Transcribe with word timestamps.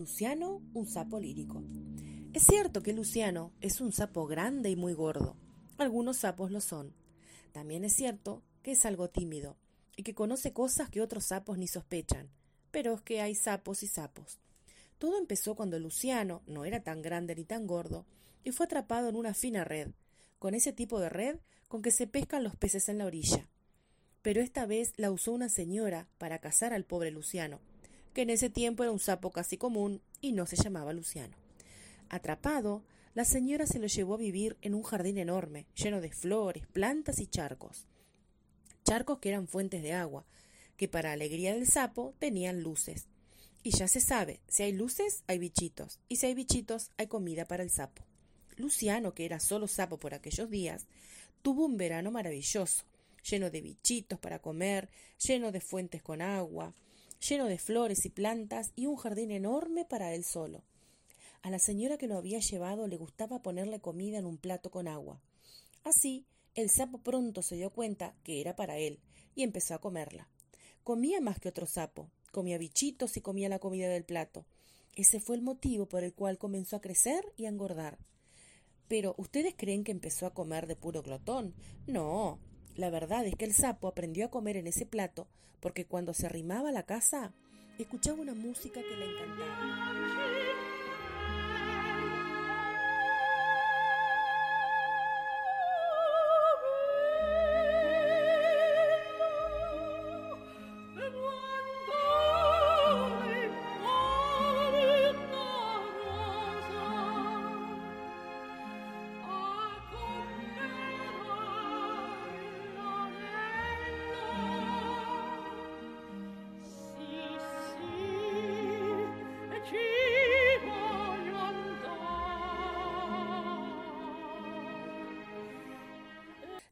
Luciano, 0.00 0.62
un 0.72 0.86
sapo 0.86 1.20
lírico. 1.20 1.62
Es 2.32 2.46
cierto 2.46 2.82
que 2.82 2.94
Luciano 2.94 3.52
es 3.60 3.82
un 3.82 3.92
sapo 3.92 4.26
grande 4.26 4.70
y 4.70 4.74
muy 4.74 4.94
gordo. 4.94 5.36
Algunos 5.76 6.16
sapos 6.16 6.50
lo 6.50 6.62
son. 6.62 6.94
También 7.52 7.84
es 7.84 7.96
cierto 7.96 8.42
que 8.62 8.72
es 8.72 8.86
algo 8.86 9.10
tímido 9.10 9.58
y 9.96 10.02
que 10.02 10.14
conoce 10.14 10.54
cosas 10.54 10.88
que 10.88 11.02
otros 11.02 11.26
sapos 11.26 11.58
ni 11.58 11.68
sospechan. 11.68 12.30
Pero 12.70 12.94
es 12.94 13.02
que 13.02 13.20
hay 13.20 13.34
sapos 13.34 13.82
y 13.82 13.88
sapos. 13.88 14.38
Todo 14.96 15.18
empezó 15.18 15.54
cuando 15.54 15.78
Luciano 15.78 16.40
no 16.46 16.64
era 16.64 16.82
tan 16.82 17.02
grande 17.02 17.34
ni 17.34 17.44
tan 17.44 17.66
gordo 17.66 18.06
y 18.42 18.52
fue 18.52 18.64
atrapado 18.64 19.10
en 19.10 19.16
una 19.16 19.34
fina 19.34 19.64
red, 19.64 19.90
con 20.38 20.54
ese 20.54 20.72
tipo 20.72 20.98
de 20.98 21.10
red 21.10 21.40
con 21.68 21.82
que 21.82 21.90
se 21.90 22.06
pescan 22.06 22.42
los 22.42 22.56
peces 22.56 22.88
en 22.88 22.96
la 22.96 23.04
orilla. 23.04 23.50
Pero 24.22 24.40
esta 24.40 24.64
vez 24.64 24.94
la 24.96 25.10
usó 25.10 25.32
una 25.32 25.50
señora 25.50 26.08
para 26.16 26.38
cazar 26.38 26.72
al 26.72 26.86
pobre 26.86 27.10
Luciano, 27.10 27.60
que 28.12 28.22
en 28.22 28.30
ese 28.30 28.50
tiempo 28.50 28.82
era 28.82 28.92
un 28.92 28.98
sapo 28.98 29.30
casi 29.30 29.56
común 29.56 30.00
y 30.20 30.32
no 30.32 30.46
se 30.46 30.56
llamaba 30.56 30.92
Luciano. 30.92 31.36
Atrapado, 32.08 32.82
la 33.14 33.24
señora 33.24 33.66
se 33.66 33.78
lo 33.78 33.86
llevó 33.86 34.14
a 34.14 34.18
vivir 34.18 34.56
en 34.62 34.74
un 34.74 34.82
jardín 34.82 35.18
enorme, 35.18 35.66
lleno 35.74 36.00
de 36.00 36.12
flores, 36.12 36.66
plantas 36.66 37.20
y 37.20 37.26
charcos. 37.26 37.86
Charcos 38.84 39.18
que 39.18 39.30
eran 39.30 39.48
fuentes 39.48 39.82
de 39.82 39.92
agua, 39.92 40.24
que 40.76 40.88
para 40.88 41.12
alegría 41.12 41.54
del 41.54 41.66
sapo 41.66 42.14
tenían 42.18 42.62
luces. 42.62 43.06
Y 43.62 43.70
ya 43.70 43.88
se 43.88 44.00
sabe, 44.00 44.40
si 44.48 44.62
hay 44.62 44.72
luces, 44.72 45.22
hay 45.26 45.38
bichitos, 45.38 45.98
y 46.08 46.16
si 46.16 46.26
hay 46.26 46.34
bichitos, 46.34 46.90
hay 46.96 47.08
comida 47.08 47.44
para 47.46 47.62
el 47.62 47.70
sapo. 47.70 48.04
Luciano, 48.56 49.12
que 49.12 49.24
era 49.24 49.40
solo 49.40 49.68
sapo 49.68 49.98
por 49.98 50.14
aquellos 50.14 50.48
días, 50.48 50.86
tuvo 51.42 51.66
un 51.66 51.76
verano 51.76 52.10
maravilloso, 52.10 52.84
lleno 53.28 53.50
de 53.50 53.60
bichitos 53.60 54.18
para 54.18 54.38
comer, 54.38 54.88
lleno 55.18 55.52
de 55.52 55.60
fuentes 55.60 56.02
con 56.02 56.22
agua, 56.22 56.74
lleno 57.20 57.46
de 57.46 57.58
flores 57.58 58.04
y 58.04 58.10
plantas 58.10 58.72
y 58.76 58.86
un 58.86 58.96
jardín 58.96 59.30
enorme 59.30 59.84
para 59.84 60.14
él 60.14 60.24
solo. 60.24 60.62
A 61.42 61.50
la 61.50 61.58
señora 61.58 61.96
que 61.96 62.06
lo 62.06 62.16
había 62.16 62.40
llevado 62.40 62.86
le 62.86 62.96
gustaba 62.96 63.42
ponerle 63.42 63.80
comida 63.80 64.18
en 64.18 64.26
un 64.26 64.36
plato 64.36 64.70
con 64.70 64.88
agua. 64.88 65.20
Así, 65.84 66.26
el 66.54 66.68
sapo 66.70 66.98
pronto 66.98 67.42
se 67.42 67.56
dio 67.56 67.70
cuenta 67.70 68.14
que 68.24 68.40
era 68.40 68.56
para 68.56 68.78
él 68.78 68.98
y 69.34 69.42
empezó 69.42 69.74
a 69.74 69.80
comerla. 69.80 70.28
Comía 70.84 71.20
más 71.20 71.38
que 71.38 71.48
otro 71.48 71.66
sapo, 71.66 72.10
comía 72.32 72.58
bichitos 72.58 73.16
y 73.16 73.20
comía 73.20 73.48
la 73.48 73.58
comida 73.58 73.88
del 73.88 74.04
plato. 74.04 74.44
Ese 74.96 75.20
fue 75.20 75.36
el 75.36 75.42
motivo 75.42 75.86
por 75.86 76.04
el 76.04 76.12
cual 76.12 76.38
comenzó 76.38 76.76
a 76.76 76.80
crecer 76.80 77.32
y 77.36 77.46
a 77.46 77.48
engordar. 77.48 77.98
Pero, 78.88 79.14
¿ustedes 79.18 79.54
creen 79.56 79.84
que 79.84 79.92
empezó 79.92 80.26
a 80.26 80.34
comer 80.34 80.66
de 80.66 80.74
puro 80.74 81.02
glotón? 81.02 81.54
No, 81.86 82.40
la 82.80 82.88
verdad 82.88 83.26
es 83.26 83.36
que 83.36 83.44
el 83.44 83.52
sapo 83.52 83.88
aprendió 83.88 84.24
a 84.24 84.30
comer 84.30 84.56
en 84.56 84.66
ese 84.66 84.86
plato 84.86 85.28
porque 85.60 85.84
cuando 85.84 86.14
se 86.14 86.24
arrimaba 86.24 86.70
a 86.70 86.72
la 86.72 86.86
casa 86.86 87.34
escuchaba 87.78 88.22
una 88.22 88.34
música 88.34 88.80
que 88.80 88.96
le 88.96 89.04
encantaba. 89.04 90.39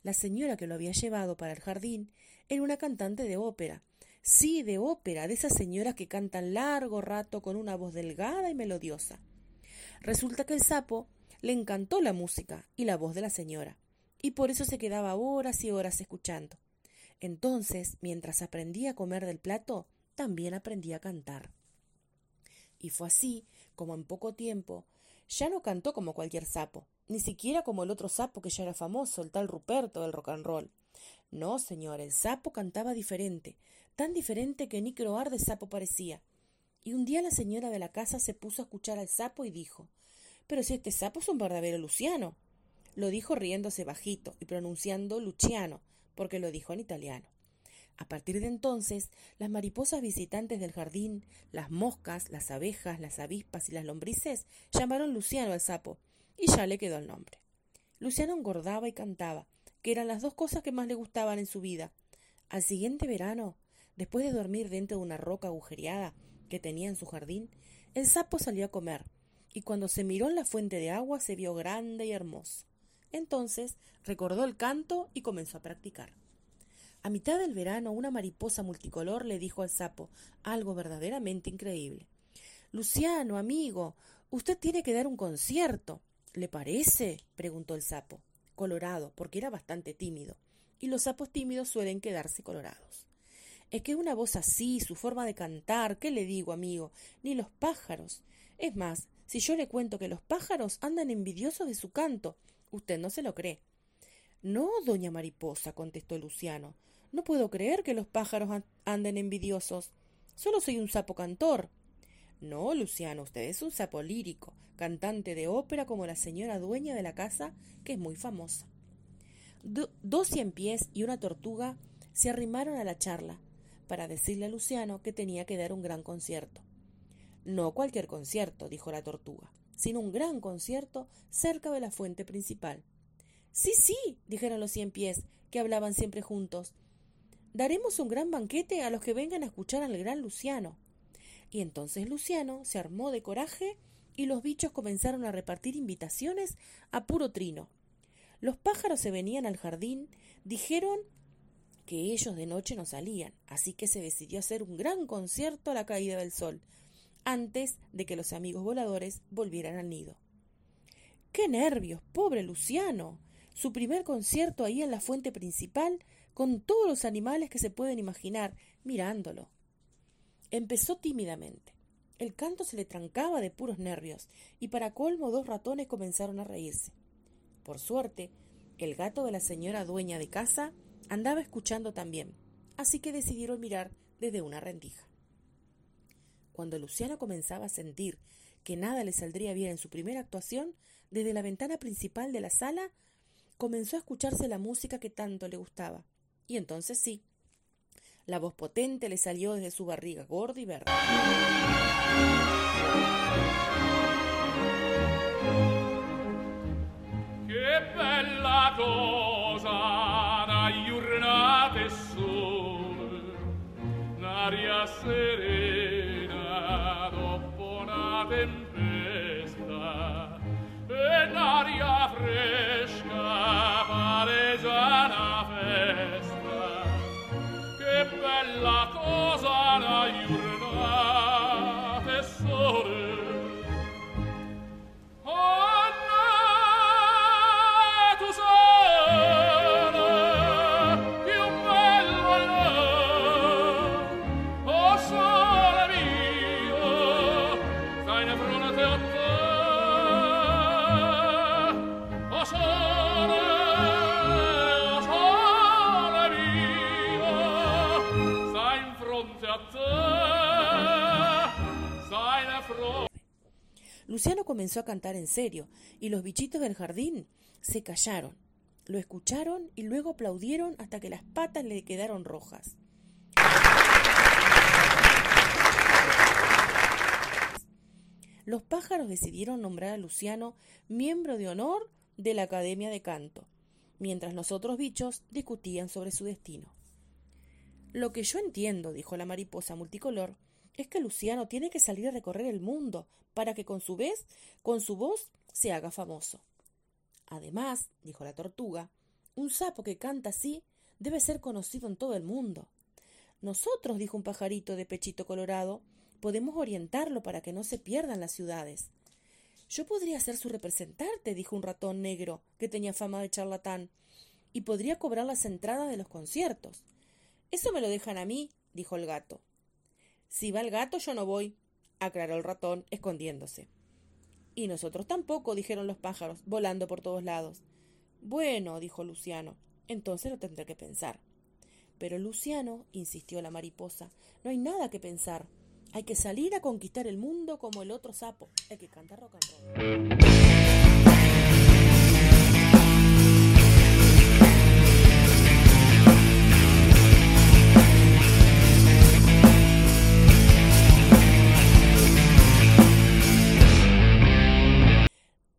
La 0.09 0.15
señora 0.15 0.57
que 0.57 0.67
lo 0.67 0.75
había 0.75 0.93
llevado 0.93 1.37
para 1.37 1.53
el 1.53 1.61
jardín 1.61 2.11
era 2.49 2.63
una 2.63 2.79
cantante 2.79 3.25
de 3.25 3.37
ópera. 3.37 3.83
Sí, 4.23 4.63
de 4.63 4.79
ópera, 4.79 5.29
de 5.29 5.35
esas 5.35 5.53
señoras 5.53 5.95
que 5.95 6.09
cantan 6.09 6.55
largo 6.55 7.03
rato 7.03 7.43
con 7.43 7.57
una 7.57 7.77
voz 7.77 7.93
delgada 7.93 8.49
y 8.49 8.55
melodiosa. 8.55 9.21
Resulta 10.01 10.45
que 10.45 10.55
el 10.55 10.63
sapo 10.63 11.09
le 11.43 11.53
encantó 11.53 12.01
la 12.01 12.15
música 12.15 12.65
y 12.75 12.87
la 12.87 12.97
voz 12.97 13.15
de 13.15 13.21
la 13.21 13.29
señora, 13.29 13.77
y 14.23 14.31
por 14.31 14.51
eso 14.51 14.65
se 14.65 14.79
quedaba 14.79 15.15
horas 15.15 15.63
y 15.63 15.73
horas 15.73 16.01
escuchando. 16.01 16.57
Entonces, 17.21 17.99
mientras 18.01 18.41
aprendía 18.41 18.93
a 18.93 18.95
comer 18.95 19.27
del 19.27 19.39
plato, 19.39 19.89
también 20.15 20.55
aprendía 20.55 20.97
a 20.97 21.01
cantar. 21.01 21.51
Y 22.79 22.89
fue 22.89 23.09
así 23.09 23.45
como 23.75 23.95
en 23.95 24.05
poco 24.05 24.33
tiempo 24.33 24.87
ya 25.29 25.49
no 25.49 25.63
cantó 25.63 25.93
como 25.93 26.15
cualquier 26.15 26.45
sapo, 26.45 26.87
ni 27.07 27.21
siquiera 27.21 27.63
como 27.63 27.85
el 27.85 27.91
otro 27.91 28.09
sapo 28.09 28.41
que 28.41 28.51
ya 28.51 28.63
era 28.63 28.75
famoso, 28.75 29.23
el 29.23 29.31
tal 29.31 29.49
Ruperto 29.49 30.03
del 30.03 30.13
rock 30.13 30.31
and 30.31 30.45
roll. 30.45 30.71
No, 31.31 31.59
señor, 31.59 32.01
el 32.01 32.13
sapo 32.13 32.53
cantaba 32.53 32.95
diferente, 32.95 33.57
tan 33.97 34.15
diferente 34.15 34.69
que 34.69 34.81
ni 34.81 34.95
croar 34.95 35.31
de 35.31 35.39
sapo 35.39 35.69
parecía. 35.69 36.23
Y 36.85 36.95
un 36.95 37.05
día 37.05 37.21
la 37.21 37.31
señora 37.31 37.71
de 37.71 37.79
la 37.79 37.91
casa 37.91 38.19
se 38.19 38.33
puso 38.33 38.63
a 38.63 38.65
escuchar 38.65 38.99
al 38.99 39.09
sapo 39.09 39.45
y 39.45 39.51
dijo 39.51 39.89
Pero 40.47 40.63
si 40.63 40.75
este 40.75 40.91
sapo 40.91 41.21
es 41.21 41.29
un 41.29 41.39
verdadero 41.39 41.77
Luciano. 41.79 42.35
Lo 42.95 43.09
dijo 43.09 43.35
riéndose 43.35 43.85
bajito 43.85 44.35
y 44.41 44.47
pronunciando 44.47 45.21
Luciano, 45.21 45.81
porque 46.15 46.39
lo 46.39 46.51
dijo 46.51 46.73
en 46.73 46.81
italiano. 46.81 47.29
A 47.99 48.07
partir 48.07 48.41
de 48.41 48.47
entonces, 48.47 49.11
las 49.39 49.51
mariposas 49.51 50.01
visitantes 50.01 50.61
del 50.61 50.73
jardín, 50.73 51.27
las 51.51 51.71
moscas, 51.71 52.31
las 52.31 52.53
abejas, 52.53 53.01
las 53.01 53.19
avispas 53.19 53.69
y 53.69 53.73
las 53.73 53.85
lombrices 53.85 54.47
llamaron 54.71 55.13
Luciano 55.13 55.53
al 55.53 55.61
sapo, 55.61 55.99
y 56.39 56.47
ya 56.47 56.67
le 56.69 56.79
quedó 56.79 56.97
el 56.97 57.09
nombre. 57.09 57.39
Luciano 57.99 58.35
engordaba 58.35 58.89
y 58.89 58.93
cantaba, 58.93 59.49
que 59.83 59.91
eran 59.91 60.07
las 60.07 60.23
dos 60.23 60.35
cosas 60.35 60.63
que 60.63 60.71
más 60.71 60.87
le 60.87 60.95
gustaban 60.95 61.41
en 61.41 61.47
su 61.47 61.61
vida. 61.61 61.93
Al 62.49 62.63
siguiente 62.63 63.09
verano, 63.09 63.57
después 63.97 64.25
de 64.25 64.33
dormir 64.33 64.69
dentro 64.69 64.99
de 64.99 65.03
una 65.03 65.17
roca 65.17 65.49
agujereada 65.49 66.15
que 66.49 66.61
tenía 66.61 66.89
en 66.89 66.97
su 66.97 67.05
jardín, 67.05 67.51
el 67.95 68.07
sapo 68.07 68.39
salió 68.39 68.67
a 68.67 68.71
comer, 68.71 69.07
y 69.53 69.63
cuando 69.63 69.89
se 69.89 70.05
miró 70.05 70.29
en 70.29 70.37
la 70.37 70.45
fuente 70.45 70.77
de 70.77 70.91
agua 70.91 71.19
se 71.19 71.35
vio 71.35 71.53
grande 71.55 72.07
y 72.07 72.13
hermoso. 72.13 72.65
Entonces 73.11 73.77
recordó 74.05 74.45
el 74.45 74.57
canto 74.57 75.11
y 75.15 75.23
comenzó 75.23 75.59
a 75.59 75.63
practicar. 75.63 76.13
A 77.09 77.11
mitad 77.11 77.39
del 77.39 77.55
verano, 77.55 77.91
una 77.91 78.11
mariposa 78.11 78.63
multicolor 78.63 79.25
le 79.25 79.39
dijo 79.39 79.63
al 79.63 79.71
sapo 79.71 80.11
algo 80.43 80.75
verdaderamente 80.75 81.49
increíble. 81.49 82.07
Luciano, 82.71 83.39
amigo, 83.39 83.97
usted 84.29 84.59
tiene 84.59 84.83
que 84.83 84.93
dar 84.93 85.07
un 85.07 85.17
concierto. 85.17 86.03
¿Le 86.35 86.49
parece? 86.49 87.25
preguntó 87.35 87.75
el 87.75 87.81
sapo, 87.81 88.21
colorado, 88.55 89.15
porque 89.15 89.39
era 89.39 89.49
bastante 89.49 89.95
tímido, 89.95 90.37
y 90.81 90.89
los 90.89 91.05
sapos 91.05 91.31
tímidos 91.31 91.71
suelen 91.71 92.03
quedarse 92.03 92.43
colorados. 92.43 93.07
Es 93.71 93.81
que 93.81 93.95
una 93.95 94.15
voz 94.15 94.37
así, 94.37 94.79
su 94.81 94.95
forma 94.95 95.25
de 95.25 95.33
cantar, 95.33 95.99
¿qué 95.99 96.11
le 96.11 96.27
digo, 96.27 96.53
amigo? 96.53 96.93
Ni 97.23 97.35
los 97.35 97.49
pájaros. 97.49 98.21
Es 98.59 98.77
más, 98.77 99.09
si 99.25 99.41
yo 99.41 99.57
le 99.57 99.67
cuento 99.67 99.99
que 99.99 100.09
los 100.09 100.21
pájaros 100.21 100.77
andan 100.83 101.11
envidiosos 101.11 101.69
de 101.69 101.75
su 101.75 101.91
canto, 101.91 102.37
usted 102.71 102.99
no 102.99 103.09
se 103.09 103.23
lo 103.23 103.35
cree. 103.35 103.63
No, 104.43 104.69
doña 104.85 105.11
Mariposa, 105.11 105.73
contestó 105.73 106.19
Luciano. 106.19 106.75
No 107.13 107.25
puedo 107.25 107.51
creer 107.51 107.83
que 107.83 107.95
los 107.95 108.07
pájaros 108.07 108.63
anden 108.85 109.17
envidiosos. 109.17 109.93
Solo 110.35 110.61
soy 110.61 110.79
un 110.79 110.89
sapo 110.89 111.15
cantor. 111.15 111.71
No, 112.41 112.75
Luciano, 112.75 113.23
usted 113.23 113.43
es 113.43 113.63
un 113.63 113.71
sapo 113.71 114.03
lírico, 114.03 114.53
cantante 114.77 115.35
de 115.35 115.49
ópera 115.49 115.87
como 115.87 116.07
la 116.07 116.15
señora 116.15 116.59
dueña 116.59 116.95
de 116.95 117.03
la 117.03 117.15
casa, 117.15 117.55
que 117.83 117.95
es 117.95 117.99
muy 117.99 118.15
famosa. 118.15 118.69
dos 119.63 120.29
cien 120.29 120.53
pies 120.53 120.89
y 120.95 121.03
una 121.03 121.19
tortuga 121.19 121.77
se 122.13 122.31
arrimaron 122.31 122.77
a 122.77 122.85
la 122.85 122.99
charla 122.99 123.41
para 123.89 124.07
decirle 124.07 124.47
a 124.47 124.49
Luciano 124.49 125.03
que 125.03 125.13
tenía 125.13 125.47
que 125.47 125.57
dar 125.57 125.73
un 125.73 125.83
gran 125.83 126.03
concierto. 126.03 126.61
No 127.45 127.73
cualquier 127.73 128.07
concierto, 128.07 128.69
dijo 128.69 128.93
la 128.93 129.03
tortuga, 129.03 129.51
sino 129.75 130.01
un 130.01 130.13
gran 130.13 130.41
concierto 130.41 131.09
cerca 131.31 131.71
de 131.71 131.81
la 131.81 131.91
fuente 131.91 132.25
principal. 132.25 132.85
Sí, 133.51 133.73
sí, 133.75 134.19
dijeron 134.29 134.61
los 134.61 134.73
cien 134.73 134.91
pies, 134.91 135.23
que 135.51 135.59
hablaban 135.59 135.95
siempre 135.95 136.21
juntos. 136.23 136.75
Daremos 137.59 137.99
un 137.99 138.07
gran 138.07 138.31
banquete 138.31 138.85
a 138.85 138.91
los 138.91 139.03
que 139.03 139.13
vengan 139.13 139.43
a 139.43 139.47
escuchar 139.47 139.83
al 139.83 139.99
gran 139.99 140.23
Luciano. 140.23 140.79
Y 141.51 141.61
entonces 141.61 142.09
Luciano 142.09 142.65
se 142.65 142.79
armó 142.79 143.11
de 143.11 143.21
coraje 143.21 143.77
y 144.15 144.27
los 144.27 144.45
bichos 144.45 144.71
comenzaron 144.71 145.25
a 145.25 145.33
repartir 145.33 145.75
invitaciones 145.75 146.57
a 146.93 147.05
puro 147.05 147.33
trino. 147.33 147.69
Los 148.41 148.57
pájaros 148.57 149.01
se 149.01 149.11
venían 149.11 149.45
al 149.45 149.57
jardín, 149.57 150.09
dijeron 150.45 151.01
que 151.85 151.97
ellos 151.97 152.37
de 152.37 152.47
noche 152.47 152.77
no 152.77 152.87
salían, 152.87 153.35
así 153.49 153.73
que 153.73 153.89
se 153.89 154.01
decidió 154.01 154.39
hacer 154.39 154.63
un 154.63 154.77
gran 154.77 155.09
concierto 155.09 155.73
a 155.73 155.75
la 155.75 155.85
caída 155.85 156.17
del 156.17 156.31
sol, 156.31 156.61
antes 157.25 157.79
de 157.93 158.07
que 158.07 158.15
los 158.15 158.33
amigos 158.33 158.63
voladores 158.63 159.21
volvieran 159.33 159.79
al 159.79 159.89
nido. 159.89 160.17
¡Qué 161.33 161.49
nervios! 161.49 162.03
¡Pobre 162.13 162.45
Luciano! 162.45 163.19
Su 163.53 163.73
primer 163.73 164.05
concierto 164.05 164.65
ahí 164.65 164.81
en 164.81 164.93
la 164.93 165.01
fuente 165.01 165.33
principal, 165.33 165.99
con 166.39 166.61
todos 166.61 166.87
los 166.87 167.05
animales 167.05 167.51
que 167.51 167.59
se 167.59 167.69
pueden 167.69 167.99
imaginar, 167.99 168.55
mirándolo. 168.85 169.49
Empezó 170.53 170.97
tímidamente. 170.97 171.73
El 172.21 172.37
canto 172.37 172.63
se 172.63 172.77
le 172.77 172.85
trancaba 172.85 173.41
de 173.41 173.51
puros 173.51 173.81
nervios, 173.81 174.29
y 174.61 174.69
para 174.69 174.95
colmo 174.95 175.33
dos 175.33 175.49
ratones 175.49 175.89
comenzaron 175.89 176.39
a 176.39 176.45
reírse. 176.45 176.93
Por 177.65 177.81
suerte, 177.81 178.31
el 178.79 178.95
gato 178.95 179.25
de 179.25 179.33
la 179.33 179.41
señora 179.41 179.85
dueña 179.85 180.17
de 180.21 180.29
casa 180.29 180.73
andaba 181.09 181.41
escuchando 181.41 181.93
también, 181.93 182.37
así 182.77 183.01
que 183.01 183.11
decidieron 183.11 183.59
mirar 183.59 183.91
desde 184.21 184.41
una 184.41 184.61
rendija. 184.61 185.09
Cuando 186.53 186.79
Luciano 186.79 187.19
comenzaba 187.19 187.67
a 187.67 187.69
sentir 187.69 188.17
que 188.63 188.77
nada 188.77 189.03
le 189.03 189.13
saldría 189.13 189.55
bien 189.55 189.73
en 189.73 189.79
su 189.79 189.91
primera 189.91 190.21
actuación, 190.21 190.77
desde 191.11 191.33
la 191.33 191.43
ventana 191.43 191.79
principal 191.79 192.31
de 192.31 192.43
la 192.43 192.51
sala 192.51 192.93
comenzó 193.57 193.97
a 193.97 193.99
escucharse 193.99 194.47
la 194.47 194.59
música 194.59 195.01
que 195.01 195.11
tanto 195.11 195.49
le 195.49 195.57
gustaba. 195.57 196.05
Y 196.51 196.57
entonces 196.57 196.99
sí, 196.99 197.23
la 198.25 198.39
voz 198.39 198.55
potente 198.55 199.11
le 199.11 199.19
salió 199.19 199.53
desde 199.53 199.71
su 199.71 199.85
barriga 199.85 200.25
gorda 200.25 200.59
y 200.61 200.65
verde. 200.65 200.91
Che 207.47 207.81
bella 207.95 208.75
cosa 208.79 210.47
da 210.47 210.73
giornate 210.87 211.91
sole, 211.91 213.37
un'aria 214.17 214.87
serena 215.03 216.49
dopo 217.11 217.81
una 217.83 218.27
tempesta, 218.27 219.83
e 220.89 221.31
un'aria 221.31 222.09
fresca 222.17 223.85
pare 223.87 224.59
già 224.63 225.07
una 225.07 225.45
festa. 225.51 226.08
Luciano 264.07 264.45
comenzó 264.45 264.81
a 264.81 264.85
cantar 264.85 265.15
en 265.17 265.27
serio, 265.27 265.69
y 266.01 266.09
los 266.09 266.23
bichitos 266.23 266.61
del 266.61 266.75
jardín 266.75 267.29
se 267.61 267.83
callaron, 267.83 268.37
lo 268.87 268.99
escucharon 268.99 269.71
y 269.77 269.83
luego 269.83 270.11
aplaudieron 270.11 270.75
hasta 270.79 270.99
que 270.99 271.11
las 271.11 271.23
patas 271.23 271.63
le 271.63 271.85
quedaron 271.85 272.25
rojas. 272.25 272.77
Los 278.49 278.63
pájaros 278.63 279.11
decidieron 279.11 279.61
nombrar 279.61 279.93
a 279.93 279.99
Luciano 279.99 280.57
miembro 280.89 281.37
de 281.37 281.51
honor 281.51 281.91
de 282.17 282.33
la 282.33 282.45
Academia 282.45 282.89
de 282.89 283.03
Canto, 283.03 283.47
mientras 283.99 284.33
los 284.33 284.53
otros 284.53 284.79
bichos 284.79 285.23
discutían 285.31 285.91
sobre 285.91 286.13
su 286.13 286.25
destino. 286.25 286.73
Lo 287.93 288.11
que 288.11 288.23
yo 288.23 288.39
entiendo, 288.39 288.95
dijo 288.95 289.19
la 289.19 289.27
mariposa 289.27 289.75
multicolor, 289.75 290.39
es 290.79 290.89
que 290.89 290.99
Luciano 290.99 291.47
tiene 291.47 291.69
que 291.69 291.79
salir 291.79 292.09
a 292.09 292.11
recorrer 292.11 292.47
el 292.47 292.63
mundo 292.63 293.07
para 293.35 293.53
que 293.53 293.67
con 293.67 293.83
su 293.83 293.97
vez, 293.97 294.25
con 294.63 294.81
su 294.81 294.97
voz, 294.97 295.31
se 295.53 295.75
haga 295.75 295.91
famoso. 295.91 296.41
Además, 297.27 297.91
dijo 298.03 298.25
la 298.25 298.33
tortuga, 298.33 298.91
un 299.35 299.51
sapo 299.51 299.83
que 299.83 299.99
canta 299.99 300.31
así 300.31 300.65
debe 300.99 301.21
ser 301.21 301.43
conocido 301.43 301.87
en 301.87 301.97
todo 301.97 302.17
el 302.17 302.25
mundo. 302.25 302.71
Nosotros, 303.43 303.99
dijo 303.99 304.17
un 304.17 304.23
pajarito 304.23 304.75
de 304.75 304.87
pechito 304.87 305.27
colorado, 305.27 305.83
podemos 306.21 306.57
orientarlo 306.57 307.23
para 307.23 307.41
que 307.41 307.53
no 307.53 307.65
se 307.65 307.79
pierda 307.79 308.15
en 308.15 308.21
las 308.21 308.33
ciudades. 308.33 308.91
Yo 309.69 309.87
podría 309.87 310.19
ser 310.21 310.37
su 310.37 310.49
representante, 310.49 311.35
dijo 311.35 311.55
un 311.55 311.63
ratón 311.63 312.01
negro 312.01 312.43
que 312.59 312.69
tenía 312.69 312.93
fama 312.93 313.21
de 313.21 313.31
charlatán, 313.31 313.91
y 314.53 314.63
podría 314.63 314.99
cobrar 314.99 315.27
las 315.27 315.45
entradas 315.45 315.91
de 315.91 315.97
los 315.97 316.09
conciertos. 316.09 316.83
Eso 317.51 317.73
me 317.73 317.81
lo 317.81 317.89
dejan 317.89 318.19
a 318.19 318.25
mí, 318.25 318.51
dijo 318.73 318.97
el 318.97 319.07
gato. 319.07 319.41
Si 320.29 320.53
va 320.53 320.61
el 320.61 320.71
gato, 320.71 320.99
yo 320.99 321.15
no 321.15 321.27
voy, 321.27 321.57
aclaró 322.01 322.37
el 322.37 322.45
ratón, 322.45 322.85
escondiéndose. 322.91 323.69
Y 324.55 324.69
nosotros 324.69 325.07
tampoco, 325.07 325.55
dijeron 325.55 325.87
los 325.87 325.99
pájaros, 325.99 326.41
volando 326.45 326.87
por 326.87 327.01
todos 327.01 327.23
lados. 327.23 327.63
Bueno, 328.21 328.81
dijo 328.81 329.05
Luciano, 329.05 329.57
entonces 329.87 330.31
lo 330.31 330.39
tendré 330.39 330.67
que 330.67 330.75
pensar. 330.75 331.21
Pero 331.99 332.19
Luciano, 332.19 332.87
insistió 332.93 333.41
la 333.43 333.51
mariposa, 333.51 334.11
no 334.45 334.51
hay 334.51 334.57
nada 334.57 334.91
que 334.91 335.01
pensar. 335.01 335.47
Hay 335.93 336.03
que 336.05 336.15
salir 336.15 336.55
a 336.55 336.61
conquistar 336.61 337.07
el 337.07 337.17
mundo 337.17 337.59
como 337.59 337.83
el 337.83 337.91
otro 337.91 338.13
sapo, 338.13 338.51
el 338.69 338.79
que 338.79 338.89
canta 338.89 339.17
rock 339.17 339.35
and 339.35 339.45
roll. 339.77 340.19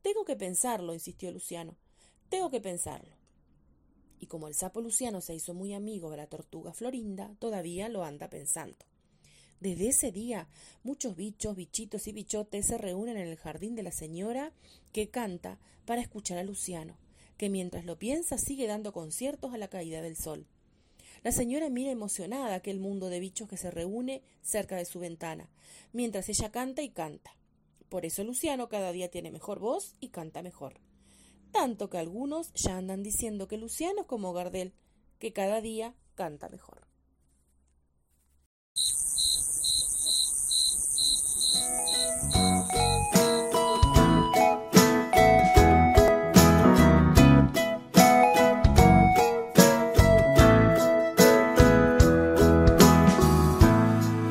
Tengo 0.03 0.25
que 0.25 0.35
pensarlo, 0.35 0.93
insistió 0.93 1.31
Luciano. 1.31 1.75
Tengo 2.29 2.51
que 2.51 2.61
pensarlo. 2.61 3.15
Y 4.19 4.27
como 4.27 4.47
el 4.47 4.53
sapo 4.53 4.81
Luciano 4.81 5.21
se 5.21 5.33
hizo 5.33 5.53
muy 5.53 5.73
amigo 5.73 6.11
de 6.11 6.17
la 6.17 6.27
tortuga 6.27 6.73
Florinda, 6.73 7.35
todavía 7.39 7.89
lo 7.89 8.03
anda 8.03 8.29
pensando. 8.29 8.88
Desde 9.59 9.89
ese 9.89 10.13
día, 10.13 10.47
muchos 10.83 11.17
bichos, 11.17 11.55
bichitos 11.55 12.07
y 12.07 12.13
bichotes 12.13 12.67
se 12.67 12.77
reúnen 12.77 13.17
en 13.17 13.27
el 13.27 13.35
jardín 13.35 13.75
de 13.75 13.83
la 13.83 13.91
señora 13.91 14.53
que 14.93 15.09
canta 15.09 15.59
para 15.85 16.01
escuchar 16.01 16.37
a 16.37 16.43
Luciano, 16.43 16.97
que 17.37 17.49
mientras 17.49 17.83
lo 17.83 17.99
piensa 17.99 18.37
sigue 18.37 18.67
dando 18.67 18.93
conciertos 18.93 19.53
a 19.53 19.57
la 19.57 19.67
caída 19.67 20.01
del 20.01 20.15
sol. 20.15 20.47
La 21.23 21.33
señora 21.33 21.69
mira 21.69 21.91
emocionada 21.91 22.55
aquel 22.55 22.79
mundo 22.79 23.09
de 23.09 23.19
bichos 23.19 23.49
que 23.49 23.57
se 23.57 23.69
reúne 23.69 24.21
cerca 24.41 24.77
de 24.77 24.85
su 24.85 24.99
ventana, 24.99 25.49
mientras 25.91 26.29
ella 26.29 26.51
canta 26.51 26.81
y 26.81 26.89
canta. 26.89 27.35
Por 27.89 28.05
eso 28.05 28.23
Luciano 28.23 28.69
cada 28.69 28.93
día 28.93 29.11
tiene 29.11 29.29
mejor 29.29 29.59
voz 29.59 29.93
y 29.99 30.09
canta 30.09 30.41
mejor. 30.41 30.79
Tanto 31.51 31.89
que 31.89 31.97
algunos 31.97 32.53
ya 32.53 32.77
andan 32.77 33.03
diciendo 33.03 33.49
que 33.49 33.57
Luciano 33.57 34.01
es 34.01 34.07
como 34.07 34.31
Gardel, 34.31 34.73
que 35.17 35.33
cada 35.33 35.59
día 35.59 35.95
canta 36.15 36.47
mejor. 36.47 36.88